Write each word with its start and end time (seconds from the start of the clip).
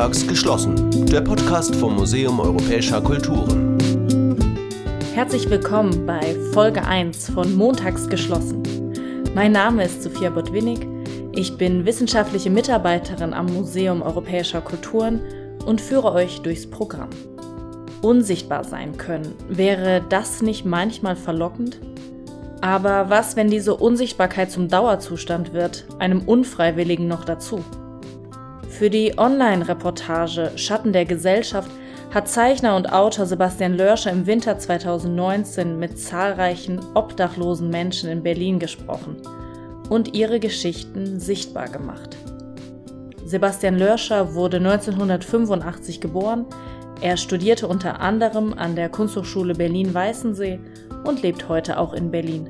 Montags 0.00 0.26
geschlossen, 0.26 1.06
der 1.08 1.20
Podcast 1.20 1.76
vom 1.76 1.94
Museum 1.94 2.40
Europäischer 2.40 3.02
Kulturen. 3.02 3.76
Herzlich 5.12 5.50
willkommen 5.50 6.06
bei 6.06 6.34
Folge 6.54 6.82
1 6.82 7.28
von 7.28 7.54
Montags 7.54 8.08
geschlossen. 8.08 8.62
Mein 9.34 9.52
Name 9.52 9.84
ist 9.84 10.02
Sophia 10.02 10.30
Botwinnig, 10.30 10.86
ich 11.32 11.58
bin 11.58 11.84
wissenschaftliche 11.84 12.48
Mitarbeiterin 12.48 13.34
am 13.34 13.44
Museum 13.52 14.00
Europäischer 14.00 14.62
Kulturen 14.62 15.20
und 15.66 15.82
führe 15.82 16.12
euch 16.12 16.40
durchs 16.40 16.66
Programm. 16.66 17.10
Unsichtbar 18.00 18.64
sein 18.64 18.96
können, 18.96 19.34
wäre 19.50 20.02
das 20.08 20.40
nicht 20.40 20.64
manchmal 20.64 21.14
verlockend? 21.14 21.78
Aber 22.62 23.10
was, 23.10 23.36
wenn 23.36 23.50
diese 23.50 23.74
Unsichtbarkeit 23.74 24.50
zum 24.50 24.68
Dauerzustand 24.68 25.52
wird, 25.52 25.84
einem 25.98 26.22
Unfreiwilligen 26.22 27.06
noch 27.06 27.26
dazu? 27.26 27.62
Für 28.80 28.88
die 28.88 29.18
Online-Reportage 29.18 30.52
Schatten 30.56 30.94
der 30.94 31.04
Gesellschaft 31.04 31.70
hat 32.14 32.28
Zeichner 32.28 32.76
und 32.76 32.90
Autor 32.90 33.26
Sebastian 33.26 33.74
Lörscher 33.74 34.10
im 34.10 34.24
Winter 34.24 34.58
2019 34.58 35.78
mit 35.78 35.98
zahlreichen 35.98 36.80
obdachlosen 36.94 37.68
Menschen 37.68 38.08
in 38.08 38.22
Berlin 38.22 38.58
gesprochen 38.58 39.18
und 39.90 40.16
ihre 40.16 40.40
Geschichten 40.40 41.20
sichtbar 41.20 41.68
gemacht. 41.68 42.16
Sebastian 43.26 43.78
Lörscher 43.78 44.34
wurde 44.34 44.56
1985 44.56 46.00
geboren. 46.00 46.46
Er 47.02 47.18
studierte 47.18 47.68
unter 47.68 48.00
anderem 48.00 48.54
an 48.54 48.76
der 48.76 48.88
Kunsthochschule 48.88 49.52
Berlin-Weißensee 49.56 50.58
und 51.04 51.20
lebt 51.20 51.50
heute 51.50 51.78
auch 51.78 51.92
in 51.92 52.10
Berlin. 52.10 52.48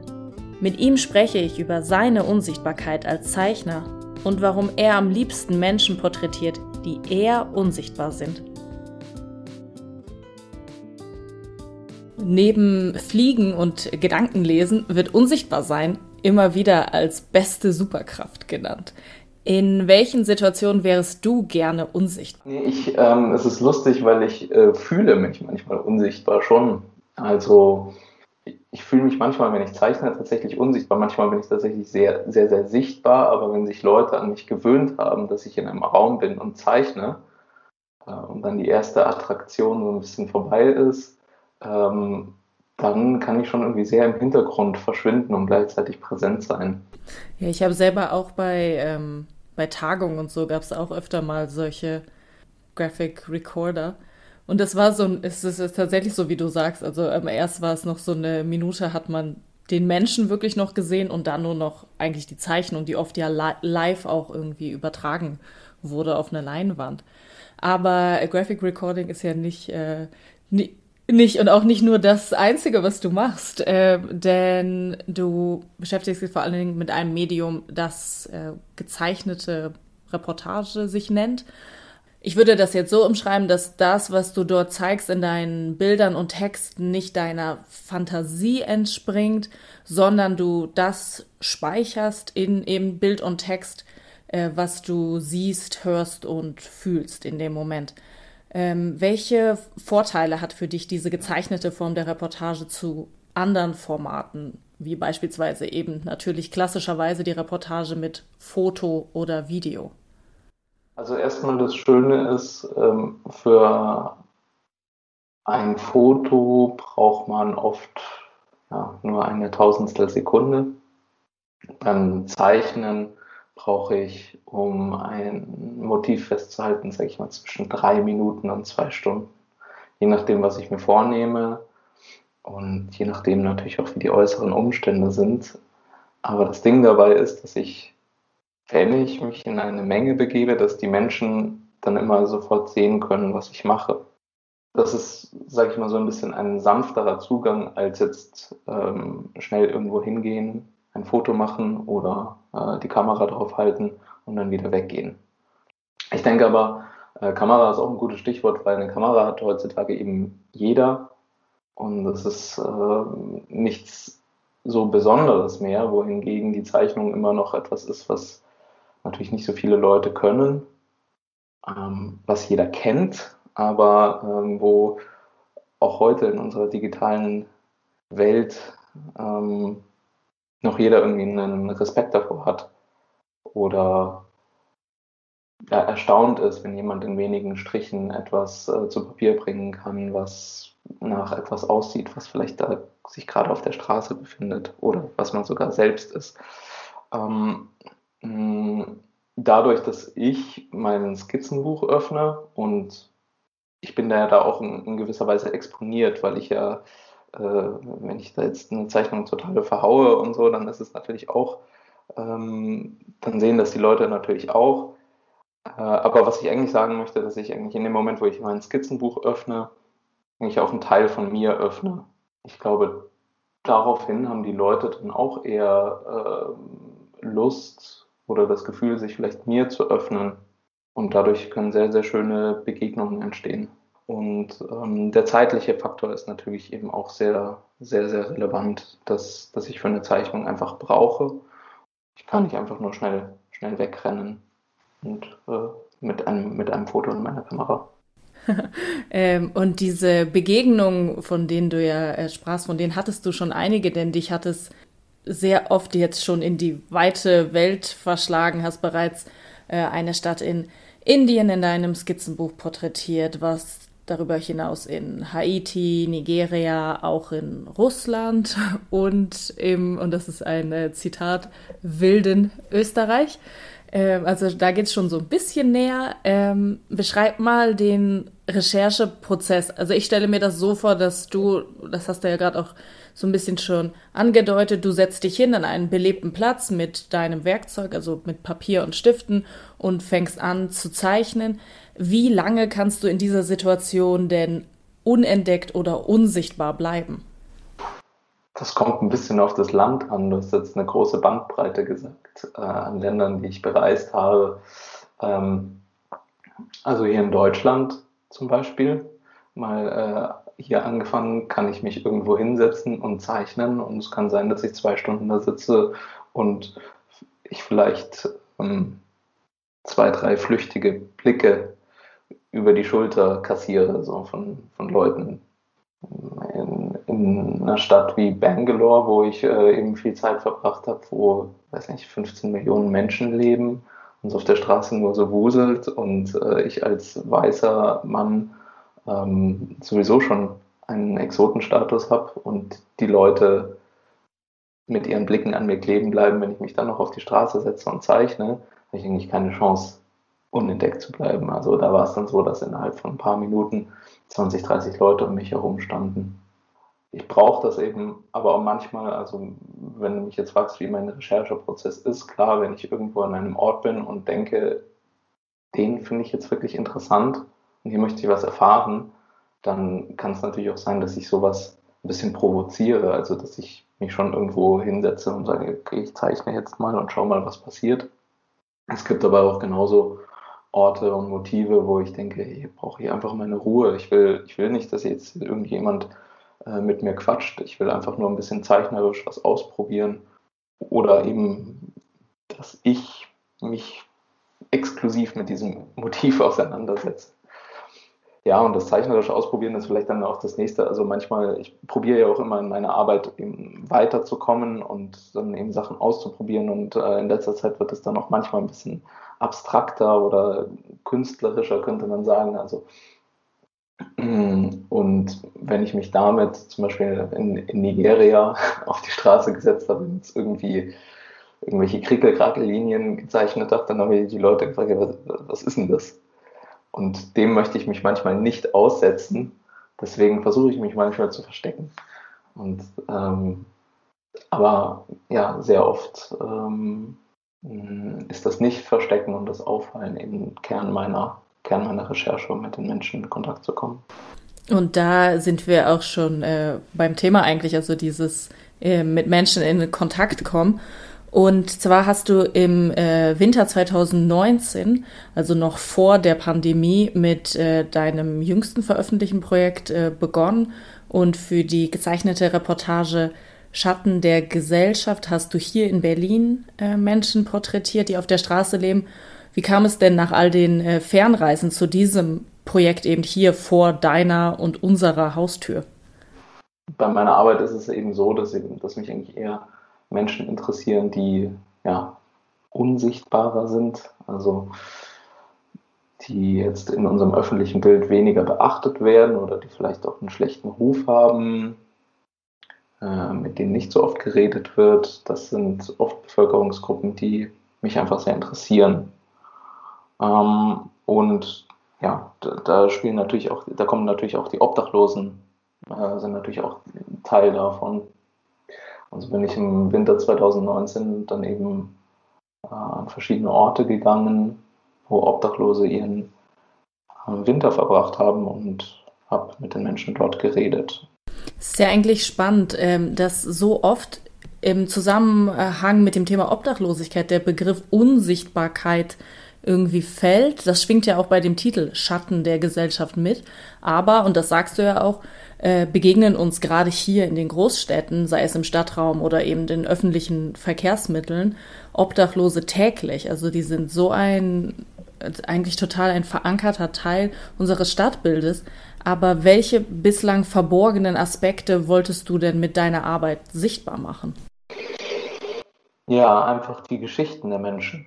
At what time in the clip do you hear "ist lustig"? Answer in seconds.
23.47-24.05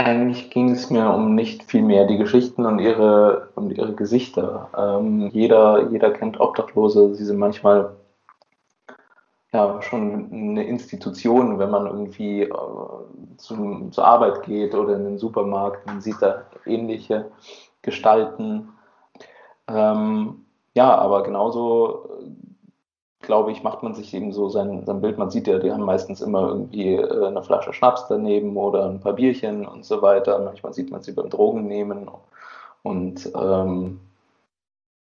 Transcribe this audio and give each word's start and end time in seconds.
Eigentlich 0.00 0.48
ging 0.48 0.70
es 0.70 0.88
mir 0.88 1.12
um 1.12 1.34
nicht 1.34 1.64
viel 1.64 1.82
mehr 1.82 2.06
die 2.06 2.16
Geschichten 2.16 2.64
und 2.64 2.78
ihre, 2.78 3.50
und 3.54 3.70
ihre 3.70 3.92
Gesichter. 3.94 4.70
Ähm, 4.74 5.28
jeder, 5.30 5.90
jeder 5.90 6.10
kennt 6.10 6.40
Obdachlose, 6.40 7.14
sie 7.14 7.24
sind 7.26 7.38
manchmal 7.38 7.96
ja 9.52 9.82
schon 9.82 10.32
eine 10.32 10.64
Institution, 10.64 11.58
wenn 11.58 11.68
man 11.68 11.84
irgendwie 11.84 12.44
äh, 12.44 12.54
zum, 13.36 13.92
zur 13.92 14.06
Arbeit 14.06 14.42
geht 14.44 14.74
oder 14.74 14.96
in 14.96 15.04
den 15.04 15.18
Supermarkt, 15.18 15.86
man 15.86 16.00
sieht 16.00 16.22
da 16.22 16.46
ähnliche 16.64 17.30
Gestalten. 17.82 18.70
Ähm, 19.68 20.46
ja, 20.72 20.94
aber 20.96 21.24
genauso, 21.24 22.08
glaube 23.30 23.52
ich, 23.52 23.62
macht 23.62 23.84
man 23.84 23.94
sich 23.94 24.12
eben 24.12 24.32
so 24.32 24.48
sein, 24.48 24.84
sein 24.84 25.00
Bild. 25.00 25.16
Man 25.16 25.30
sieht 25.30 25.46
ja, 25.46 25.60
die 25.60 25.70
haben 25.70 25.84
meistens 25.84 26.20
immer 26.20 26.48
irgendwie 26.48 26.96
äh, 26.96 27.26
eine 27.28 27.44
Flasche 27.44 27.72
Schnaps 27.72 28.08
daneben 28.08 28.56
oder 28.56 28.86
ein 28.86 28.98
paar 28.98 29.12
Bierchen 29.12 29.64
und 29.68 29.84
so 29.84 30.02
weiter. 30.02 30.40
Manchmal 30.40 30.72
sieht 30.72 30.90
man 30.90 31.00
sie 31.02 31.12
beim 31.12 31.30
Drogen 31.30 31.68
nehmen 31.68 32.10
und 32.82 33.30
ähm, 33.36 34.00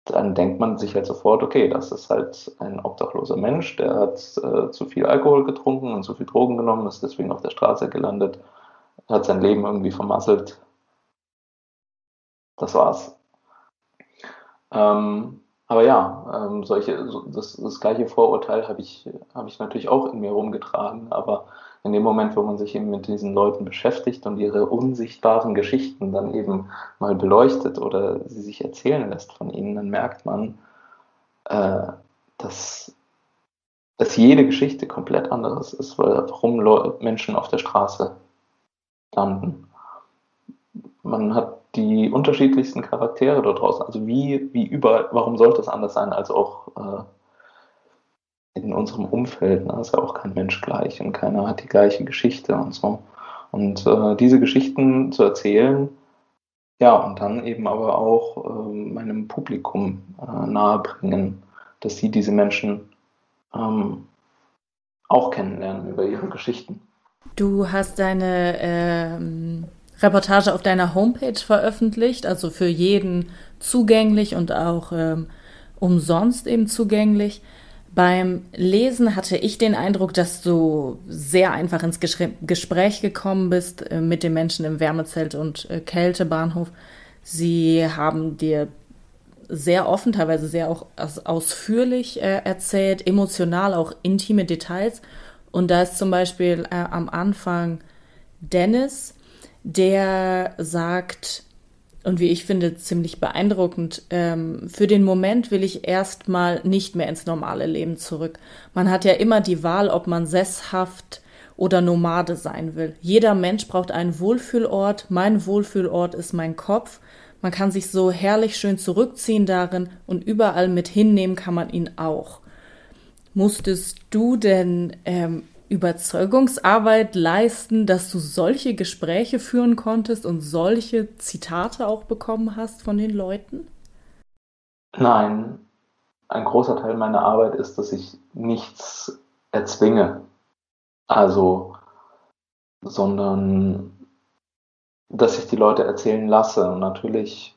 dann 0.05 0.33
denkt 0.33 0.59
man 0.59 0.79
sich 0.79 0.95
halt 0.95 1.05
sofort, 1.05 1.43
okay, 1.43 1.69
das 1.69 1.91
ist 1.91 2.09
halt 2.09 2.51
ein 2.57 2.79
obdachloser 2.79 3.37
Mensch, 3.37 3.75
der 3.75 3.93
hat 3.93 4.15
äh, 4.43 4.71
zu 4.71 4.87
viel 4.87 5.05
Alkohol 5.05 5.43
getrunken 5.45 5.93
und 5.93 6.01
zu 6.01 6.15
viel 6.15 6.25
Drogen 6.25 6.57
genommen, 6.57 6.87
ist 6.87 7.03
deswegen 7.03 7.31
auf 7.31 7.41
der 7.41 7.51
Straße 7.51 7.89
gelandet, 7.89 8.39
hat 9.07 9.25
sein 9.25 9.41
Leben 9.41 9.65
irgendwie 9.65 9.91
vermasselt. 9.91 10.59
Das 12.57 12.73
war's. 12.73 13.15
Ähm, 14.71 15.41
aber 15.67 15.83
ja, 15.83 16.47
ähm, 16.47 16.63
solche, 16.63 17.09
so, 17.09 17.21
das, 17.27 17.53
das 17.55 17.79
gleiche 17.79 18.07
Vorurteil 18.07 18.67
habe 18.67 18.81
ich, 18.81 19.09
hab 19.33 19.47
ich 19.47 19.57
natürlich 19.57 19.89
auch 19.89 20.11
in 20.13 20.19
mir 20.19 20.31
rumgetragen, 20.31 21.11
aber 21.11 21.45
in 21.83 21.91
dem 21.91 22.03
Moment, 22.03 22.35
wo 22.35 22.43
man 22.43 22.57
sich 22.57 22.75
eben 22.75 22.89
mit 22.89 23.07
diesen 23.07 23.33
Leuten 23.33 23.65
beschäftigt 23.65 24.25
und 24.25 24.37
ihre 24.37 24.65
unsichtbaren 24.65 25.53
Geschichten 25.55 26.11
dann 26.11 26.33
eben 26.33 26.69
mal 26.99 27.15
beleuchtet 27.15 27.79
oder 27.79 28.19
sie 28.27 28.41
sich 28.41 28.63
erzählen 28.63 29.09
lässt 29.09 29.33
von 29.33 29.49
ihnen, 29.51 29.75
dann 29.75 29.89
merkt 29.89 30.25
man, 30.25 30.57
äh, 31.45 31.87
dass, 32.37 32.95
dass 33.97 34.15
jede 34.17 34.45
Geschichte 34.45 34.87
komplett 34.87 35.31
anderes 35.31 35.73
ist, 35.73 35.97
warum 35.97 36.57
Menschen 37.01 37.35
auf 37.35 37.47
der 37.49 37.59
Straße 37.59 38.15
landen. 39.13 39.67
Man 41.03 41.33
hat 41.35 41.64
die 41.75 42.09
unterschiedlichsten 42.09 42.81
Charaktere 42.81 43.41
dort 43.41 43.59
draußen. 43.59 43.85
Also 43.85 44.05
wie, 44.07 44.49
wie 44.53 44.65
überall, 44.65 45.09
warum 45.11 45.37
sollte 45.37 45.61
es 45.61 45.67
anders 45.67 45.93
sein 45.93 46.13
als 46.13 46.31
auch 46.31 46.67
äh, 46.75 47.03
in 48.55 48.73
unserem 48.73 49.05
Umfeld. 49.05 49.65
Ne? 49.65 49.77
Ist 49.79 49.93
ja 49.93 49.99
auch 49.99 50.13
kein 50.13 50.33
Mensch 50.33 50.61
gleich 50.61 51.01
und 51.01 51.11
keiner 51.11 51.47
hat 51.47 51.61
die 51.61 51.67
gleiche 51.67 52.03
Geschichte 52.03 52.55
und 52.55 52.73
so. 52.73 52.99
Und 53.51 53.85
äh, 53.85 54.15
diese 54.15 54.39
Geschichten 54.39 55.11
zu 55.11 55.23
erzählen, 55.23 55.89
ja, 56.79 56.95
und 56.95 57.19
dann 57.21 57.45
eben 57.45 57.67
aber 57.67 57.97
auch 57.97 58.37
äh, 58.45 58.73
meinem 58.73 59.27
Publikum 59.27 60.01
äh, 60.21 60.47
nahebringen, 60.47 61.41
dass 61.79 61.97
sie 61.97 62.09
diese 62.09 62.31
Menschen 62.31 62.89
ähm, 63.53 64.07
auch 65.07 65.31
kennenlernen 65.31 65.89
über 65.89 66.03
ihre 66.03 66.27
Geschichten. 66.27 66.81
Du 67.35 67.71
hast 67.71 67.99
deine 67.99 68.57
ähm, 68.59 69.65
Reportage 70.01 70.53
auf 70.53 70.61
deiner 70.61 70.93
Homepage 70.93 71.39
veröffentlicht, 71.39 72.25
also 72.25 72.49
für 72.49 72.67
jeden 72.67 73.29
zugänglich 73.59 74.35
und 74.35 74.51
auch 74.51 74.91
ähm, 74.91 75.27
umsonst 75.79 76.47
eben 76.47 76.67
zugänglich. 76.67 77.41
Beim 77.93 78.41
Lesen 78.53 79.15
hatte 79.15 79.37
ich 79.37 79.57
den 79.57 79.73
Eindruck, 79.73 80.13
dass 80.13 80.41
du 80.41 80.99
sehr 81.07 81.53
einfach 81.53 81.81
ins 81.81 81.99
Gespräch 82.01 82.99
gekommen 82.99 83.49
bist 83.49 83.89
äh, 83.89 84.01
mit 84.01 84.21
den 84.23 84.33
Menschen 84.33 84.65
im 84.65 84.81
Wärmezelt 84.81 85.33
und 85.33 85.69
äh, 85.69 85.79
Kältebahnhof. 85.79 86.71
Sie 87.23 87.87
haben 87.87 88.37
dir 88.37 88.67
sehr 89.47 89.87
offen, 89.87 90.11
teilweise 90.11 90.47
sehr 90.47 90.69
auch 90.69 90.87
ausführlich 90.97 92.21
äh, 92.21 92.41
erzählt, 92.43 93.07
emotional 93.07 93.73
auch 93.73 93.93
intime 94.01 94.43
Details. 94.43 95.01
Und 95.51 95.71
da 95.71 95.83
ist 95.83 95.97
zum 95.97 96.11
Beispiel 96.11 96.67
am 96.69 97.07
Anfang 97.07 97.79
Dennis, 98.41 99.13
der 99.65 100.53
sagt, 100.59 101.43
und 102.03 102.19
wie 102.19 102.29
ich 102.29 102.45
finde, 102.45 102.77
ziemlich 102.77 103.19
beeindruckend. 103.19 104.03
Ähm, 104.11 104.69
für 104.69 104.85
den 104.85 105.03
Moment 105.03 105.49
will 105.49 105.63
ich 105.63 105.87
erstmal 105.87 106.61
nicht 106.63 106.95
mehr 106.95 107.09
ins 107.09 107.25
normale 107.25 107.65
Leben 107.65 107.97
zurück. 107.97 108.37
Man 108.75 108.91
hat 108.91 109.05
ja 109.05 109.13
immer 109.13 109.41
die 109.41 109.63
Wahl, 109.63 109.89
ob 109.89 110.05
man 110.05 110.27
sesshaft 110.27 111.21
oder 111.57 111.81
Nomade 111.81 112.35
sein 112.35 112.75
will. 112.75 112.95
Jeder 113.01 113.33
Mensch 113.33 113.67
braucht 113.67 113.91
einen 113.91 114.19
Wohlfühlort. 114.19 115.07
Mein 115.09 115.47
Wohlfühlort 115.47 116.13
ist 116.13 116.33
mein 116.33 116.55
Kopf. 116.55 116.99
Man 117.41 117.51
kann 117.51 117.71
sich 117.71 117.89
so 117.89 118.11
herrlich 118.11 118.57
schön 118.57 118.77
zurückziehen 118.77 119.47
darin 119.47 119.89
und 120.05 120.23
überall 120.23 120.67
mit 120.67 120.87
hinnehmen 120.87 121.35
kann 121.35 121.55
man 121.55 121.71
ihn 121.71 121.89
auch. 121.95 122.41
Musstest 123.33 123.97
du 124.11 124.37
denn 124.37 124.95
ähm, 125.05 125.43
Überzeugungsarbeit 125.69 127.15
leisten, 127.15 127.85
dass 127.85 128.11
du 128.11 128.19
solche 128.19 128.75
Gespräche 128.75 129.39
führen 129.39 129.75
konntest 129.75 130.25
und 130.25 130.41
solche 130.41 131.15
Zitate 131.17 131.87
auch 131.87 132.03
bekommen 132.03 132.55
hast 132.55 132.83
von 132.83 132.97
den 132.97 133.11
Leuten? 133.11 133.67
Nein, 134.97 135.59
ein 136.27 136.45
großer 136.45 136.77
Teil 136.77 136.95
meiner 136.95 137.21
Arbeit 137.21 137.55
ist, 137.55 137.77
dass 137.77 137.91
ich 137.91 138.17
nichts 138.33 139.19
erzwinge. 139.51 140.21
Also, 141.07 141.75
sondern 142.81 143.91
dass 145.09 145.37
ich 145.37 145.47
die 145.47 145.55
Leute 145.55 145.83
erzählen 145.83 146.27
lasse. 146.27 146.69
Und 146.69 146.79
natürlich 146.79 147.55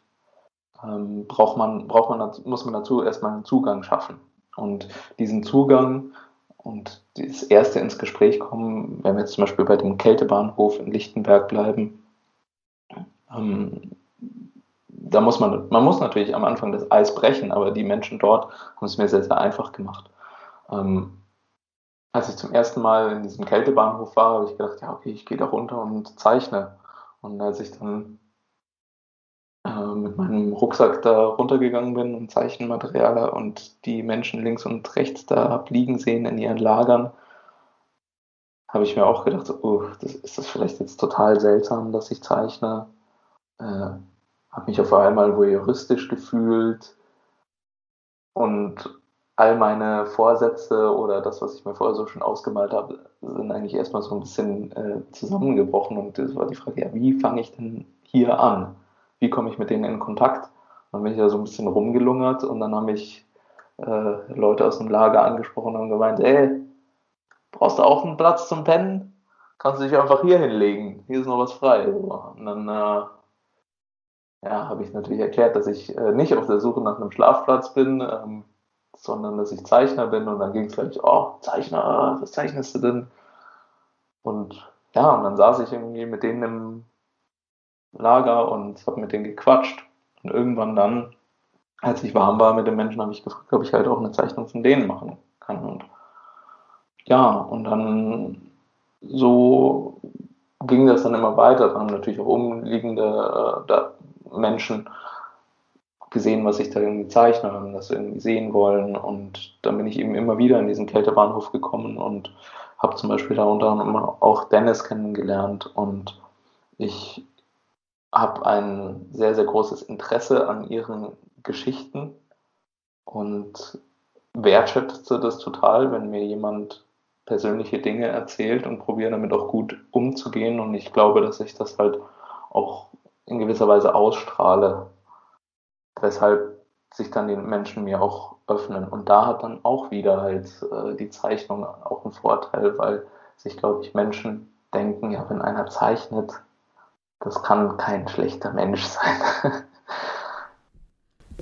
ähm, 0.82 1.26
braucht 1.26 1.56
man, 1.56 1.88
braucht 1.88 2.10
man, 2.10 2.30
muss 2.44 2.64
man 2.64 2.74
dazu 2.74 3.02
erstmal 3.02 3.32
einen 3.32 3.44
Zugang 3.44 3.82
schaffen. 3.82 4.20
Und 4.56 4.88
diesen 5.18 5.42
Zugang 5.42 6.12
und 6.58 7.02
das 7.16 7.42
erste 7.44 7.80
ins 7.80 7.98
Gespräch 7.98 8.38
kommen, 8.40 9.00
wenn 9.02 9.14
wir 9.16 9.20
jetzt 9.20 9.32
zum 9.32 9.42
Beispiel 9.42 9.64
bei 9.64 9.76
dem 9.76 9.96
Kältebahnhof 9.96 10.78
in 10.78 10.92
Lichtenberg 10.92 11.48
bleiben, 11.48 12.02
ähm, 13.34 13.92
da 14.88 15.20
muss 15.20 15.40
man, 15.40 15.68
man 15.70 15.84
muss 15.84 16.00
natürlich 16.00 16.34
am 16.34 16.44
Anfang 16.44 16.72
das 16.72 16.90
Eis 16.90 17.14
brechen, 17.14 17.52
aber 17.52 17.70
die 17.70 17.84
Menschen 17.84 18.18
dort 18.18 18.52
haben 18.76 18.86
es 18.86 18.98
mir 18.98 19.08
sehr, 19.08 19.22
sehr 19.22 19.38
einfach 19.38 19.72
gemacht. 19.72 20.10
Ähm, 20.70 21.12
als 22.12 22.28
ich 22.28 22.36
zum 22.36 22.52
ersten 22.52 22.82
Mal 22.82 23.12
in 23.12 23.22
diesem 23.22 23.44
Kältebahnhof 23.44 24.16
war, 24.16 24.34
habe 24.34 24.44
ich 24.46 24.56
gedacht, 24.56 24.80
ja, 24.80 24.92
okay, 24.92 25.10
ich 25.10 25.24
gehe 25.24 25.38
da 25.38 25.46
runter 25.46 25.80
und 25.80 26.18
zeichne. 26.18 26.76
Und 27.20 27.40
als 27.40 27.60
ich 27.60 27.70
dann 27.78 28.18
äh, 29.64 29.94
mit 29.94 30.16
meinem 30.16 30.52
Rucksack 30.52 31.02
da 31.02 31.26
runtergegangen 31.26 31.94
bin 31.94 32.14
und 32.14 32.30
Zeichenmaterial 32.30 33.30
und 33.30 33.84
die 33.86 34.02
Menschen 34.02 34.42
links 34.42 34.66
und 34.66 34.96
rechts 34.96 35.26
da 35.26 35.64
liegen 35.68 35.98
sehen 35.98 36.26
in 36.26 36.38
ihren 36.38 36.58
Lagern, 36.58 37.12
habe 38.68 38.84
ich 38.84 38.96
mir 38.96 39.06
auch 39.06 39.24
gedacht, 39.24 39.50
oh, 39.62 39.84
das, 40.00 40.14
ist 40.14 40.38
das 40.38 40.46
vielleicht 40.46 40.80
jetzt 40.80 40.98
total 40.98 41.40
seltsam, 41.40 41.92
dass 41.92 42.10
ich 42.10 42.22
zeichne. 42.22 42.86
Äh, 43.58 43.64
habe 44.50 44.66
mich 44.66 44.80
auf 44.80 44.92
einmal 44.92 45.36
voyeuristisch 45.36 46.08
gefühlt 46.08 46.96
und 48.34 48.98
all 49.36 49.56
meine 49.56 50.06
Vorsätze 50.06 50.96
oder 50.96 51.20
das, 51.20 51.40
was 51.40 51.54
ich 51.54 51.64
mir 51.64 51.74
vorher 51.74 51.94
so 51.94 52.06
schon 52.06 52.22
ausgemalt 52.22 52.72
habe, 52.72 52.98
sind 53.20 53.52
eigentlich 53.52 53.74
erstmal 53.74 54.02
so 54.02 54.14
ein 54.14 54.20
bisschen 54.20 54.72
äh, 54.72 55.00
zusammengebrochen 55.12 55.96
und 55.96 56.18
das 56.18 56.34
war 56.34 56.46
die 56.46 56.56
Frage, 56.56 56.80
ja, 56.80 56.92
wie 56.92 57.18
fange 57.20 57.40
ich 57.40 57.54
denn 57.54 57.86
hier 58.02 58.38
an? 58.40 58.74
Wie 59.20 59.30
komme 59.30 59.50
ich 59.50 59.58
mit 59.58 59.70
denen 59.70 59.84
in 59.84 59.98
Kontakt? 59.98 60.50
Dann 60.92 61.02
bin 61.02 61.12
ich 61.12 61.18
da 61.18 61.28
so 61.28 61.38
ein 61.38 61.44
bisschen 61.44 61.68
rumgelungert 61.68 62.44
und 62.44 62.60
dann 62.60 62.74
haben 62.74 62.86
mich 62.86 63.26
äh, 63.78 64.32
Leute 64.32 64.66
aus 64.66 64.78
dem 64.78 64.88
Lager 64.88 65.24
angesprochen 65.24 65.76
und 65.76 65.88
gemeint, 65.88 66.20
ey, 66.20 66.60
brauchst 67.52 67.78
du 67.78 67.82
auch 67.82 68.04
einen 68.04 68.16
Platz 68.16 68.48
zum 68.48 68.64
Pennen? 68.64 69.14
Kannst 69.58 69.80
du 69.80 69.86
dich 69.86 69.98
einfach 69.98 70.22
hier 70.22 70.38
hinlegen, 70.38 71.04
hier 71.06 71.20
ist 71.20 71.26
noch 71.26 71.38
was 71.38 71.52
frei. 71.52 71.88
Und 71.88 72.44
dann 72.44 72.68
äh, 72.68 73.02
ja, 74.42 74.68
habe 74.68 74.84
ich 74.84 74.92
natürlich 74.92 75.20
erklärt, 75.20 75.56
dass 75.56 75.66
ich 75.66 75.96
äh, 75.96 76.12
nicht 76.12 76.36
auf 76.36 76.46
der 76.46 76.60
Suche 76.60 76.80
nach 76.80 76.96
einem 76.96 77.10
Schlafplatz 77.10 77.74
bin, 77.74 78.00
ähm, 78.00 78.44
sondern 78.96 79.36
dass 79.36 79.52
ich 79.52 79.64
Zeichner 79.66 80.06
bin. 80.06 80.28
Und 80.28 80.38
dann 80.38 80.52
ging 80.52 80.66
es 80.66 80.74
gleich, 80.74 81.02
oh, 81.02 81.34
Zeichner, 81.40 82.18
was 82.20 82.32
zeichnest 82.32 82.74
du 82.76 82.78
denn? 82.78 83.06
Und 84.22 84.70
ja, 84.94 85.10
und 85.14 85.24
dann 85.24 85.36
saß 85.36 85.60
ich 85.60 85.72
irgendwie 85.72 86.06
mit 86.06 86.22
denen 86.22 86.42
im, 86.42 86.84
Lager 87.98 88.50
und 88.50 88.84
habe 88.86 89.00
mit 89.00 89.12
denen 89.12 89.24
gequatscht. 89.24 89.84
Und 90.22 90.30
irgendwann 90.30 90.76
dann, 90.76 91.14
als 91.80 92.02
ich 92.02 92.14
warm 92.14 92.40
war 92.40 92.54
mit 92.54 92.66
den 92.66 92.76
Menschen, 92.76 93.00
habe 93.00 93.12
ich 93.12 93.22
gefragt, 93.22 93.52
ob 93.52 93.62
ich 93.62 93.72
halt 93.72 93.86
auch 93.86 93.98
eine 93.98 94.12
Zeichnung 94.12 94.48
von 94.48 94.62
denen 94.62 94.86
machen 94.86 95.16
kann. 95.40 95.58
Und 95.58 95.84
ja, 97.04 97.30
und 97.30 97.64
dann 97.64 98.50
so 99.02 100.00
ging 100.66 100.86
das 100.86 101.02
dann 101.02 101.14
immer 101.14 101.36
weiter. 101.36 101.68
Dann 101.68 101.78
haben 101.78 101.86
natürlich 101.86 102.20
auch 102.20 102.26
umliegende 102.26 103.64
äh, 103.68 104.36
Menschen 104.38 104.88
gesehen, 106.10 106.44
was 106.44 106.58
ich 106.58 106.70
da 106.70 106.80
irgendwie 106.80 107.08
zeichne 107.08 107.52
und 107.52 107.72
das 107.74 107.90
irgendwie 107.90 108.20
sehen 108.20 108.52
wollen. 108.52 108.96
Und 108.96 109.58
dann 109.62 109.76
bin 109.76 109.86
ich 109.86 109.98
eben 109.98 110.14
immer 110.14 110.38
wieder 110.38 110.58
in 110.58 110.68
diesen 110.68 110.86
Kältebahnhof 110.86 111.52
gekommen 111.52 111.98
und 111.98 112.32
habe 112.78 112.96
zum 112.96 113.08
Beispiel 113.08 113.36
da 113.36 113.44
unter 113.44 113.70
anderem 113.70 113.96
auch 113.96 114.44
Dennis 114.48 114.84
kennengelernt 114.84 115.70
und 115.74 116.18
ich 116.78 117.24
habe 118.12 118.46
ein 118.46 119.06
sehr, 119.12 119.34
sehr 119.34 119.44
großes 119.44 119.82
Interesse 119.82 120.48
an 120.48 120.68
ihren 120.68 121.12
Geschichten 121.42 122.14
und 123.04 123.78
wertschätze 124.34 125.18
das 125.18 125.38
total, 125.38 125.92
wenn 125.92 126.10
mir 126.10 126.24
jemand 126.24 126.84
persönliche 127.26 127.78
Dinge 127.78 128.06
erzählt 128.06 128.66
und 128.66 128.78
probiere 128.78 129.10
damit 129.10 129.32
auch 129.32 129.48
gut 129.48 129.78
umzugehen. 129.90 130.60
Und 130.60 130.74
ich 130.74 130.92
glaube, 130.92 131.20
dass 131.20 131.40
ich 131.40 131.54
das 131.54 131.78
halt 131.78 131.98
auch 132.50 132.88
in 133.26 133.38
gewisser 133.38 133.68
Weise 133.68 133.94
ausstrahle, 133.94 134.86
weshalb 136.00 136.58
sich 136.94 137.10
dann 137.10 137.28
die 137.28 137.36
Menschen 137.36 137.84
mir 137.84 138.00
auch 138.00 138.36
öffnen. 138.46 138.88
Und 138.88 139.08
da 139.08 139.26
hat 139.26 139.42
dann 139.42 139.60
auch 139.62 139.90
wieder 139.90 140.22
halt 140.22 140.50
äh, 140.72 140.94
die 140.94 141.10
Zeichnung 141.10 141.64
auch 141.64 142.04
einen 142.04 142.14
Vorteil, 142.14 142.78
weil 142.78 143.06
sich, 143.36 143.56
glaube 143.58 143.84
ich, 143.84 143.94
Menschen 143.94 144.52
denken, 144.72 145.10
ja, 145.10 145.26
wenn 145.28 145.42
einer 145.42 145.66
zeichnet, 145.66 146.32
das 147.20 147.42
kann 147.42 147.76
kein 147.76 148.08
schlechter 148.08 148.52
Mensch 148.52 148.82
sein. 148.82 149.52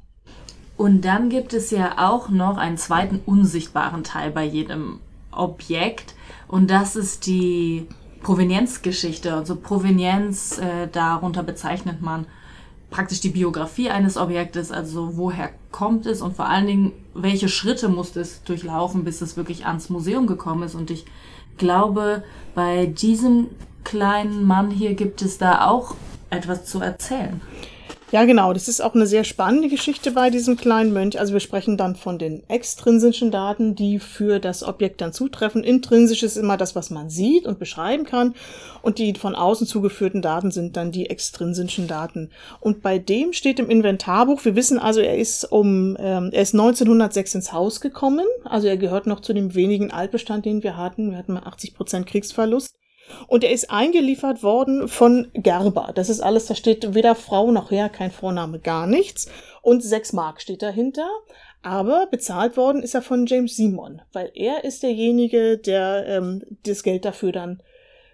Und 0.76 1.04
dann 1.04 1.30
gibt 1.30 1.54
es 1.54 1.70
ja 1.70 1.94
auch 1.96 2.28
noch 2.28 2.58
einen 2.58 2.76
zweiten 2.76 3.20
unsichtbaren 3.24 4.04
Teil 4.04 4.30
bei 4.30 4.44
jedem 4.44 5.00
Objekt. 5.32 6.14
Und 6.48 6.70
das 6.70 6.96
ist 6.96 7.26
die 7.26 7.86
Provenienzgeschichte. 8.22 9.32
Also 9.32 9.56
Provenienz, 9.56 10.58
äh, 10.58 10.88
darunter 10.88 11.42
bezeichnet 11.42 12.02
man 12.02 12.26
praktisch 12.90 13.20
die 13.20 13.30
Biografie 13.30 13.90
eines 13.90 14.16
Objektes, 14.16 14.70
also 14.70 15.16
woher 15.16 15.50
kommt 15.70 16.06
es 16.06 16.22
und 16.22 16.36
vor 16.36 16.48
allen 16.48 16.66
Dingen, 16.66 16.92
welche 17.14 17.48
Schritte 17.48 17.88
musste 17.88 18.20
es 18.20 18.42
durchlaufen, 18.44 19.04
bis 19.04 19.20
es 19.20 19.36
wirklich 19.36 19.66
ans 19.66 19.90
Museum 19.90 20.26
gekommen 20.26 20.62
ist. 20.62 20.74
Und 20.74 20.90
ich 20.90 21.04
glaube, 21.58 22.22
bei 22.54 22.86
diesem 22.86 23.48
kleinen 23.84 24.44
Mann 24.44 24.70
hier 24.70 24.94
gibt 24.94 25.22
es 25.22 25.38
da 25.38 25.66
auch 25.66 25.94
etwas 26.30 26.64
zu 26.64 26.80
erzählen. 26.80 27.40
Ja, 28.12 28.24
genau. 28.24 28.52
Das 28.52 28.68
ist 28.68 28.80
auch 28.80 28.94
eine 28.94 29.06
sehr 29.06 29.24
spannende 29.24 29.68
Geschichte 29.68 30.12
bei 30.12 30.30
diesem 30.30 30.56
kleinen 30.56 30.92
Mönch. 30.92 31.18
Also 31.18 31.32
wir 31.32 31.40
sprechen 31.40 31.76
dann 31.76 31.96
von 31.96 32.20
den 32.20 32.48
extrinsischen 32.48 33.32
Daten, 33.32 33.74
die 33.74 33.98
für 33.98 34.38
das 34.38 34.62
Objekt 34.62 35.00
dann 35.00 35.12
zutreffen. 35.12 35.64
Intrinsisch 35.64 36.22
ist 36.22 36.36
immer 36.36 36.56
das, 36.56 36.76
was 36.76 36.90
man 36.90 37.10
sieht 37.10 37.46
und 37.46 37.58
beschreiben 37.58 38.04
kann. 38.04 38.36
Und 38.80 38.98
die 38.98 39.12
von 39.14 39.34
außen 39.34 39.66
zugeführten 39.66 40.22
Daten 40.22 40.52
sind 40.52 40.76
dann 40.76 40.92
die 40.92 41.10
extrinsischen 41.10 41.88
Daten. 41.88 42.30
Und 42.60 42.80
bei 42.80 43.00
dem 43.00 43.32
steht 43.32 43.58
im 43.58 43.68
Inventarbuch, 43.68 44.44
wir 44.44 44.54
wissen 44.54 44.78
also, 44.78 45.00
er 45.00 45.18
ist 45.18 45.42
um, 45.50 45.96
ähm, 45.98 46.30
er 46.32 46.42
ist 46.42 46.54
1906 46.54 47.34
ins 47.34 47.52
Haus 47.52 47.80
gekommen. 47.80 48.26
Also 48.44 48.68
er 48.68 48.76
gehört 48.76 49.08
noch 49.08 49.18
zu 49.18 49.32
dem 49.32 49.56
wenigen 49.56 49.90
Altbestand, 49.90 50.44
den 50.44 50.62
wir 50.62 50.76
hatten. 50.76 51.10
Wir 51.10 51.18
hatten 51.18 51.32
mal 51.32 51.42
80 51.42 51.74
Prozent 51.74 52.06
Kriegsverlust. 52.06 52.76
Und 53.28 53.44
er 53.44 53.50
ist 53.50 53.70
eingeliefert 53.70 54.42
worden 54.42 54.88
von 54.88 55.28
Gerber. 55.34 55.92
Das 55.94 56.08
ist 56.08 56.20
alles, 56.20 56.46
da 56.46 56.54
steht 56.54 56.94
weder 56.94 57.14
Frau 57.14 57.50
noch 57.50 57.70
Herr, 57.70 57.88
kein 57.88 58.10
Vorname, 58.10 58.58
gar 58.58 58.86
nichts. 58.86 59.28
Und 59.62 59.82
sechs 59.82 60.12
Mark 60.12 60.40
steht 60.40 60.62
dahinter. 60.62 61.08
Aber 61.62 62.06
bezahlt 62.10 62.56
worden 62.56 62.82
ist 62.82 62.94
er 62.94 63.02
von 63.02 63.26
James 63.26 63.56
Simon, 63.56 64.00
weil 64.12 64.30
er 64.34 64.62
ist 64.62 64.84
derjenige, 64.84 65.58
der 65.58 66.06
ähm, 66.06 66.44
das 66.62 66.84
Geld 66.84 67.04
dafür 67.04 67.32
dann 67.32 67.60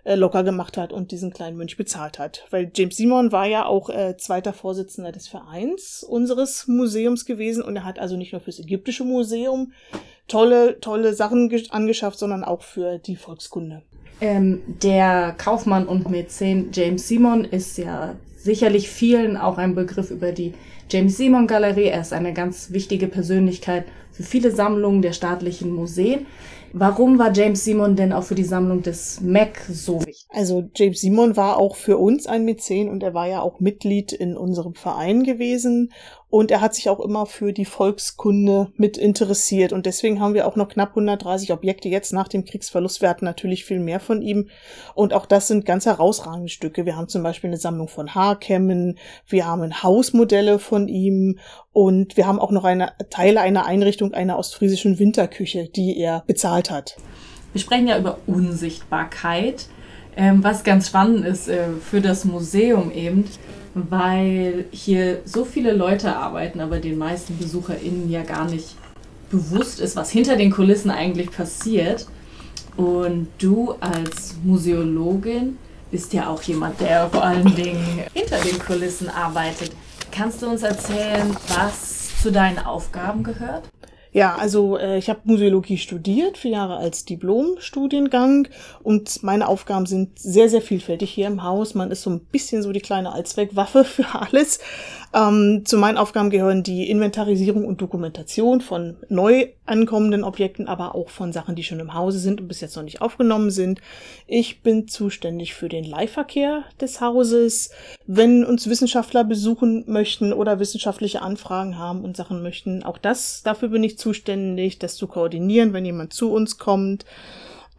äh, 0.04 0.14
locker 0.14 0.42
gemacht 0.42 0.76
hat 0.76 0.92
und 0.92 1.12
diesen 1.12 1.32
kleinen 1.32 1.56
Mönch 1.56 1.76
bezahlt 1.76 2.18
hat. 2.18 2.46
Weil 2.50 2.72
James 2.74 2.96
Simon 2.96 3.30
war 3.30 3.46
ja 3.46 3.66
auch 3.66 3.90
äh, 3.90 4.16
zweiter 4.16 4.52
Vorsitzender 4.52 5.12
des 5.12 5.28
Vereins 5.28 6.02
unseres 6.02 6.66
Museums 6.66 7.26
gewesen 7.26 7.62
und 7.62 7.76
er 7.76 7.84
hat 7.84 7.98
also 7.98 8.16
nicht 8.16 8.32
nur 8.32 8.40
fürs 8.40 8.58
Ägyptische 8.58 9.04
Museum 9.04 9.72
tolle, 10.28 10.80
tolle 10.80 11.14
Sachen 11.14 11.52
angeschafft, 11.70 12.18
sondern 12.18 12.44
auch 12.44 12.62
für 12.62 12.98
die 12.98 13.16
Volkskunde. 13.16 13.82
Ähm, 14.20 14.62
der 14.82 15.34
Kaufmann 15.36 15.86
und 15.86 16.10
Mäzen 16.10 16.70
James 16.72 17.08
Simon 17.08 17.44
ist 17.44 17.78
ja 17.78 18.14
sicherlich 18.36 18.88
vielen 18.88 19.36
auch 19.36 19.58
ein 19.58 19.74
Begriff 19.74 20.10
über 20.10 20.32
die 20.32 20.54
James 20.90 21.16
Simon 21.16 21.46
Galerie. 21.46 21.86
Er 21.86 22.00
ist 22.00 22.12
eine 22.12 22.32
ganz 22.32 22.70
wichtige 22.72 23.08
Persönlichkeit 23.08 23.84
für 24.12 24.22
viele 24.22 24.50
Sammlungen 24.50 25.02
der 25.02 25.12
staatlichen 25.12 25.72
Museen. 25.72 26.26
Warum 26.74 27.18
war 27.18 27.32
James 27.34 27.64
Simon 27.64 27.96
denn 27.96 28.14
auch 28.14 28.22
für 28.22 28.34
die 28.34 28.44
Sammlung 28.44 28.82
des 28.82 29.20
Mac 29.20 29.60
so 29.70 30.00
wichtig? 30.00 30.26
Also 30.30 30.70
James 30.74 31.00
Simon 31.00 31.36
war 31.36 31.58
auch 31.58 31.76
für 31.76 31.98
uns 31.98 32.26
ein 32.26 32.46
Mäzen 32.46 32.88
und 32.88 33.02
er 33.02 33.12
war 33.12 33.28
ja 33.28 33.42
auch 33.42 33.60
Mitglied 33.60 34.12
in 34.12 34.38
unserem 34.38 34.74
Verein 34.74 35.22
gewesen 35.22 35.92
und 36.32 36.50
er 36.50 36.62
hat 36.62 36.74
sich 36.74 36.88
auch 36.88 36.98
immer 36.98 37.26
für 37.26 37.52
die 37.52 37.66
Volkskunde 37.66 38.72
mit 38.78 38.96
interessiert. 38.96 39.74
Und 39.74 39.84
deswegen 39.84 40.18
haben 40.18 40.32
wir 40.32 40.48
auch 40.48 40.56
noch 40.56 40.70
knapp 40.70 40.88
130 40.92 41.52
Objekte 41.52 41.90
jetzt 41.90 42.14
nach 42.14 42.26
dem 42.26 42.46
Kriegsverlust. 42.46 43.02
Wir 43.02 43.10
hatten 43.10 43.26
natürlich 43.26 43.66
viel 43.66 43.80
mehr 43.80 44.00
von 44.00 44.22
ihm. 44.22 44.48
Und 44.94 45.12
auch 45.12 45.26
das 45.26 45.48
sind 45.48 45.66
ganz 45.66 45.84
herausragende 45.84 46.48
Stücke. 46.48 46.86
Wir 46.86 46.96
haben 46.96 47.08
zum 47.08 47.22
Beispiel 47.22 47.50
eine 47.50 47.58
Sammlung 47.58 47.86
von 47.86 48.14
Haarkämmen. 48.14 48.96
Wir 49.26 49.46
haben 49.46 49.82
Hausmodelle 49.82 50.58
von 50.58 50.88
ihm. 50.88 51.38
Und 51.70 52.16
wir 52.16 52.26
haben 52.26 52.38
auch 52.38 52.50
noch 52.50 52.64
eine 52.64 52.92
Teile 53.10 53.42
einer 53.42 53.66
Einrichtung 53.66 54.14
einer 54.14 54.38
ostfriesischen 54.38 54.98
Winterküche, 54.98 55.68
die 55.68 55.98
er 55.98 56.24
bezahlt 56.26 56.70
hat. 56.70 56.96
Wir 57.52 57.60
sprechen 57.60 57.88
ja 57.88 57.98
über 57.98 58.16
Unsichtbarkeit. 58.26 59.66
Ähm, 60.16 60.42
was 60.42 60.64
ganz 60.64 60.88
spannend 60.88 61.26
ist 61.26 61.48
äh, 61.48 61.68
für 61.78 62.00
das 62.00 62.24
Museum 62.24 62.90
eben, 62.90 63.26
weil 63.74 64.66
hier 64.70 65.20
so 65.24 65.44
viele 65.44 65.72
Leute 65.72 66.14
arbeiten, 66.14 66.60
aber 66.60 66.78
den 66.78 66.98
meisten 66.98 67.36
BesucherInnen 67.36 68.10
ja 68.10 68.22
gar 68.22 68.48
nicht 68.48 68.76
bewusst 69.30 69.80
ist, 69.80 69.96
was 69.96 70.10
hinter 70.10 70.36
den 70.36 70.50
Kulissen 70.50 70.90
eigentlich 70.90 71.30
passiert. 71.30 72.06
Und 72.76 73.28
du 73.38 73.74
als 73.80 74.36
Museologin 74.44 75.58
bist 75.90 76.12
ja 76.12 76.28
auch 76.28 76.42
jemand, 76.42 76.80
der 76.80 77.08
vor 77.08 77.22
allen 77.22 77.54
Dingen 77.54 78.04
hinter 78.14 78.38
den 78.38 78.58
Kulissen 78.58 79.08
arbeitet. 79.08 79.72
Kannst 80.10 80.42
du 80.42 80.48
uns 80.48 80.62
erzählen, 80.62 81.36
was 81.48 82.20
zu 82.22 82.30
deinen 82.30 82.58
Aufgaben 82.58 83.22
gehört? 83.22 83.64
Ja, 84.14 84.36
also 84.36 84.76
äh, 84.76 84.98
ich 84.98 85.08
habe 85.08 85.20
Museologie 85.24 85.78
studiert, 85.78 86.36
vier 86.36 86.52
Jahre 86.52 86.76
als 86.76 87.06
Diplom-Studiengang 87.06 88.46
und 88.82 89.22
meine 89.22 89.48
Aufgaben 89.48 89.86
sind 89.86 90.18
sehr, 90.18 90.50
sehr 90.50 90.60
vielfältig 90.60 91.10
hier 91.10 91.26
im 91.26 91.42
Haus. 91.42 91.74
Man 91.74 91.90
ist 91.90 92.02
so 92.02 92.10
ein 92.10 92.20
bisschen 92.20 92.62
so 92.62 92.72
die 92.72 92.80
kleine 92.80 93.12
Allzweckwaffe 93.12 93.84
für 93.86 94.14
alles. 94.14 94.60
Ähm, 95.14 95.62
zu 95.66 95.76
meinen 95.76 95.98
Aufgaben 95.98 96.30
gehören 96.30 96.62
die 96.62 96.88
Inventarisierung 96.88 97.66
und 97.66 97.82
Dokumentation 97.82 98.62
von 98.62 98.96
neu 99.10 99.48
ankommenden 99.66 100.24
Objekten, 100.24 100.68
aber 100.68 100.94
auch 100.94 101.10
von 101.10 101.32
Sachen, 101.32 101.54
die 101.54 101.64
schon 101.64 101.80
im 101.80 101.92
Hause 101.92 102.18
sind 102.18 102.40
und 102.40 102.48
bis 102.48 102.62
jetzt 102.62 102.76
noch 102.76 102.82
nicht 102.82 103.02
aufgenommen 103.02 103.50
sind. 103.50 103.82
Ich 104.26 104.62
bin 104.62 104.88
zuständig 104.88 105.52
für 105.52 105.68
den 105.68 105.84
Leihverkehr 105.84 106.64
des 106.80 107.02
Hauses. 107.02 107.70
Wenn 108.06 108.44
uns 108.44 108.66
Wissenschaftler 108.68 109.24
besuchen 109.24 109.84
möchten 109.86 110.32
oder 110.32 110.58
wissenschaftliche 110.58 111.20
Anfragen 111.20 111.78
haben 111.78 112.04
und 112.04 112.16
Sachen 112.16 112.42
möchten, 112.42 112.82
auch 112.82 112.96
das, 112.96 113.42
dafür 113.42 113.68
bin 113.68 113.84
ich 113.84 113.98
zuständig, 113.98 114.78
das 114.78 114.96
zu 114.96 115.06
koordinieren, 115.08 115.74
wenn 115.74 115.84
jemand 115.84 116.14
zu 116.14 116.32
uns 116.32 116.56
kommt. 116.56 117.04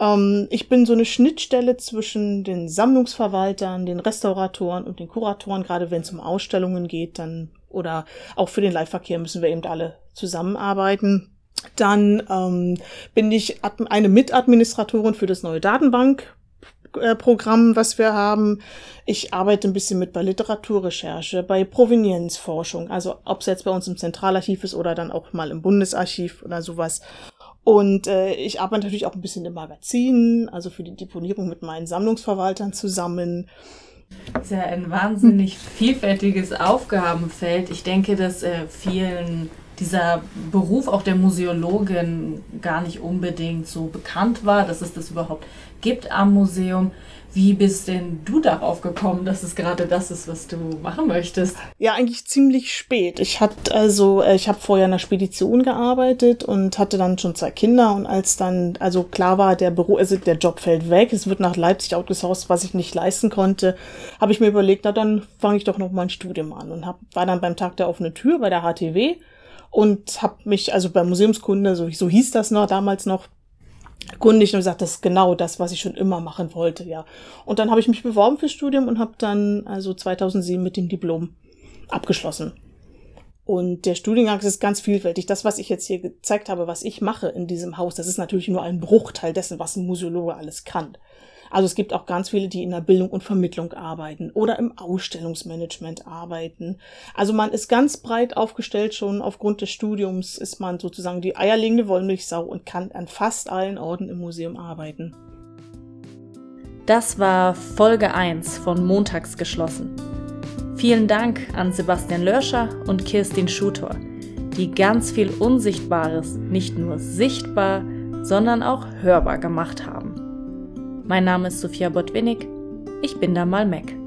Ähm, 0.03 0.47
ich 0.49 0.69
bin 0.69 0.85
so 0.85 0.93
eine 0.93 1.05
Schnittstelle 1.05 1.77
zwischen 1.77 2.43
den 2.43 2.67
Sammlungsverwaltern, 2.67 3.85
den 3.85 4.01
Restauratoren 4.01 4.83
und 4.83 4.99
den 4.99 5.07
Kuratoren, 5.07 5.63
gerade 5.63 5.89
wenn 5.91 6.01
es 6.01 6.11
um 6.11 6.19
Ausstellungen 6.19 6.89
geht, 6.89 7.19
dann 7.19 7.51
oder 7.69 8.03
auch 8.35 8.49
für 8.49 8.59
den 8.61 8.73
Leihverkehr 8.73 9.17
müssen 9.17 9.41
wir 9.41 9.49
eben 9.49 9.65
alle 9.65 9.95
zusammenarbeiten. 10.13 11.31
Dann 11.75 12.21
ähm, 12.29 12.77
bin 13.15 13.31
ich 13.31 13.63
eine 13.63 14.09
Mitadministratorin 14.09 15.15
für 15.15 15.25
das 15.25 15.41
neue 15.43 15.61
Datenbankprogramm, 15.61 17.75
was 17.75 17.97
wir 17.97 18.13
haben. 18.13 18.61
Ich 19.05 19.33
arbeite 19.33 19.67
ein 19.67 19.73
bisschen 19.73 19.97
mit 19.97 20.13
bei 20.13 20.21
Literaturrecherche, 20.21 21.41
bei 21.41 21.63
Provenienzforschung, 21.63 22.91
also 22.91 23.15
ob 23.25 23.41
es 23.41 23.47
jetzt 23.47 23.63
bei 23.63 23.71
uns 23.71 23.87
im 23.87 23.97
Zentralarchiv 23.97 24.63
ist 24.63 24.75
oder 24.75 24.93
dann 24.93 25.11
auch 25.11 25.33
mal 25.33 25.49
im 25.49 25.63
Bundesarchiv 25.63 26.43
oder 26.43 26.61
sowas. 26.61 27.01
Und 27.63 28.07
äh, 28.07 28.33
ich 28.33 28.59
arbeite 28.59 28.85
natürlich 28.85 29.05
auch 29.05 29.15
ein 29.15 29.21
bisschen 29.21 29.45
im 29.45 29.53
Magazin, 29.53 30.49
also 30.51 30.69
für 30.69 30.83
die 30.83 30.95
Deponierung 30.95 31.47
mit 31.47 31.61
meinen 31.61 31.87
Sammlungsverwaltern 31.87 32.73
zusammen. 32.73 33.47
Das 34.33 34.45
ist 34.45 34.51
ja 34.51 34.63
ein 34.63 34.89
wahnsinnig 34.89 35.57
vielfältiges 35.57 36.51
Aufgabenfeld. 36.51 37.69
Ich 37.69 37.83
denke, 37.83 38.15
dass 38.15 38.43
äh, 38.43 38.67
vielen 38.67 39.49
dieser 39.79 40.21
Beruf 40.51 40.87
auch 40.87 41.01
der 41.01 41.15
Museologin 41.15 42.41
gar 42.61 42.81
nicht 42.81 42.99
unbedingt 42.99 43.67
so 43.67 43.85
bekannt 43.85 44.45
war, 44.45 44.67
dass 44.67 44.81
es 44.81 44.93
das 44.93 45.09
überhaupt 45.09 45.45
gibt 45.81 46.11
am 46.11 46.33
Museum. 46.33 46.91
Wie 47.33 47.53
bist 47.53 47.87
denn 47.87 48.21
du 48.25 48.39
darauf 48.39 48.81
gekommen, 48.81 49.25
dass 49.25 49.41
es 49.41 49.55
gerade 49.55 49.87
das 49.87 50.11
ist, 50.11 50.27
was 50.27 50.45
du 50.45 50.57
machen 50.83 51.07
möchtest? 51.07 51.57
Ja, 51.79 51.93
eigentlich 51.93 52.27
ziemlich 52.27 52.71
spät. 52.71 53.19
Ich 53.19 53.41
hatte 53.41 53.73
also, 53.73 54.21
äh, 54.21 54.35
ich 54.35 54.47
habe 54.47 54.59
vorher 54.59 54.85
in 54.85 54.91
einer 54.91 54.99
Spedition 54.99 55.63
gearbeitet 55.63 56.43
und 56.43 56.77
hatte 56.77 56.99
dann 56.99 57.17
schon 57.17 57.33
zwei 57.33 57.49
Kinder 57.49 57.95
und 57.95 58.05
als 58.05 58.37
dann 58.37 58.77
also 58.79 59.01
klar 59.01 59.39
war, 59.39 59.55
der 59.55 59.71
Büro, 59.71 59.97
also 59.97 60.15
der 60.15 60.35
Job 60.35 60.59
fällt 60.59 60.91
weg, 60.91 61.11
es 61.11 61.25
wird 61.25 61.39
nach 61.39 61.55
Leipzig 61.55 61.95
outgesourced, 61.95 62.49
was 62.49 62.63
ich 62.63 62.75
nicht 62.75 62.93
leisten 62.93 63.31
konnte, 63.31 63.75
habe 64.21 64.31
ich 64.31 64.39
mir 64.39 64.47
überlegt, 64.47 64.85
na 64.85 64.91
dann 64.91 65.23
fange 65.39 65.57
ich 65.57 65.63
doch 65.63 65.79
noch 65.79 65.91
mal 65.91 66.03
ein 66.03 66.09
Studium 66.11 66.53
an 66.53 66.71
und 66.71 66.85
hab, 66.85 66.99
war 67.13 67.25
dann 67.25 67.41
beim 67.41 67.55
Tag 67.55 67.77
der 67.77 67.89
offenen 67.89 68.13
Tür 68.13 68.37
bei 68.37 68.51
der 68.51 68.61
HTW 68.61 69.15
und 69.71 70.21
habe 70.21 70.35
mich 70.43 70.71
also 70.71 70.91
beim 70.91 71.09
Museumskunde, 71.09 71.75
so, 71.75 71.89
so 71.89 72.07
hieß 72.07 72.29
das 72.29 72.51
noch 72.51 72.67
damals 72.67 73.07
noch, 73.07 73.27
kundig 74.19 74.53
und 74.53 74.59
gesagt, 74.59 74.81
das 74.81 74.95
ist 74.95 75.01
genau 75.01 75.35
das, 75.35 75.59
was 75.59 75.71
ich 75.71 75.81
schon 75.81 75.95
immer 75.95 76.19
machen 76.19 76.53
wollte, 76.53 76.83
ja. 76.83 77.05
Und 77.45 77.59
dann 77.59 77.69
habe 77.69 77.79
ich 77.79 77.87
mich 77.87 78.03
beworben 78.03 78.37
fürs 78.37 78.51
Studium 78.51 78.87
und 78.87 78.99
habe 78.99 79.13
dann 79.17 79.65
also 79.67 79.93
2007 79.93 80.61
mit 80.61 80.77
dem 80.77 80.89
Diplom 80.89 81.35
abgeschlossen. 81.89 82.53
Und 83.45 83.85
der 83.85 83.95
Studiengang 83.95 84.39
ist 84.39 84.59
ganz 84.61 84.79
vielfältig. 84.79 85.25
Das, 85.25 85.43
was 85.43 85.57
ich 85.57 85.67
jetzt 85.67 85.85
hier 85.85 85.99
gezeigt 85.99 86.47
habe, 86.47 86.65
was 86.65 86.83
ich 86.83 87.01
mache 87.01 87.27
in 87.27 87.45
diesem 87.45 87.77
Haus, 87.77 87.95
das 87.95 88.07
ist 88.07 88.17
natürlich 88.17 88.47
nur 88.47 88.61
ein 88.61 88.79
Bruchteil 88.79 89.33
dessen, 89.33 89.59
was 89.59 89.75
ein 89.75 89.85
Museologe 89.85 90.35
alles 90.35 90.63
kann. 90.63 90.97
Also 91.53 91.67
es 91.67 91.75
gibt 91.75 91.93
auch 91.93 92.07
ganz 92.07 92.29
viele, 92.29 92.47
die 92.47 92.63
in 92.63 92.71
der 92.71 92.81
Bildung 92.81 93.09
und 93.09 93.23
Vermittlung 93.23 93.73
arbeiten 93.73 94.31
oder 94.31 94.57
im 94.57 94.75
Ausstellungsmanagement 94.75 96.07
arbeiten. 96.07 96.79
Also 97.13 97.31
man 97.31 97.51
ist 97.51 97.67
ganz 97.67 97.97
breit 97.97 98.35
aufgestellt 98.35 98.95
schon 98.95 99.21
aufgrund 99.21 99.61
des 99.61 99.69
Studiums 99.69 100.39
ist 100.39 100.59
man 100.59 100.79
sozusagen 100.79 101.21
die 101.21 101.35
eierlegende 101.37 101.87
Wollmilchsau 101.87 102.41
und 102.41 102.65
kann 102.65 102.91
an 102.93 103.07
fast 103.07 103.51
allen 103.51 103.77
Orten 103.77 104.09
im 104.09 104.17
Museum 104.17 104.57
arbeiten. 104.57 105.15
Das 106.87 107.19
war 107.19 107.53
Folge 107.53 108.15
1 108.15 108.57
von 108.57 108.83
Montags 108.83 109.37
geschlossen. 109.37 109.95
Vielen 110.75 111.07
Dank 111.07 111.47
an 111.55 111.71
Sebastian 111.71 112.23
Lörscher 112.23 112.69
und 112.87 113.05
Kirstin 113.05 113.47
Schutor, 113.47 113.95
die 114.57 114.71
ganz 114.71 115.11
viel 115.11 115.29
Unsichtbares 115.29 116.35
nicht 116.35 116.79
nur 116.79 116.97
sichtbar, 116.97 117.83
sondern 118.23 118.63
auch 118.63 118.87
hörbar 119.03 119.37
gemacht 119.37 119.85
haben. 119.85 120.02
Mein 121.05 121.25
Name 121.25 121.49
ist 121.49 121.59
Sophia 121.59 121.89
Botwinnig. 121.89 122.47
Ich 123.01 123.19
bin 123.19 123.35
da 123.35 123.45
mal 123.45 123.65
Mac. 123.65 124.02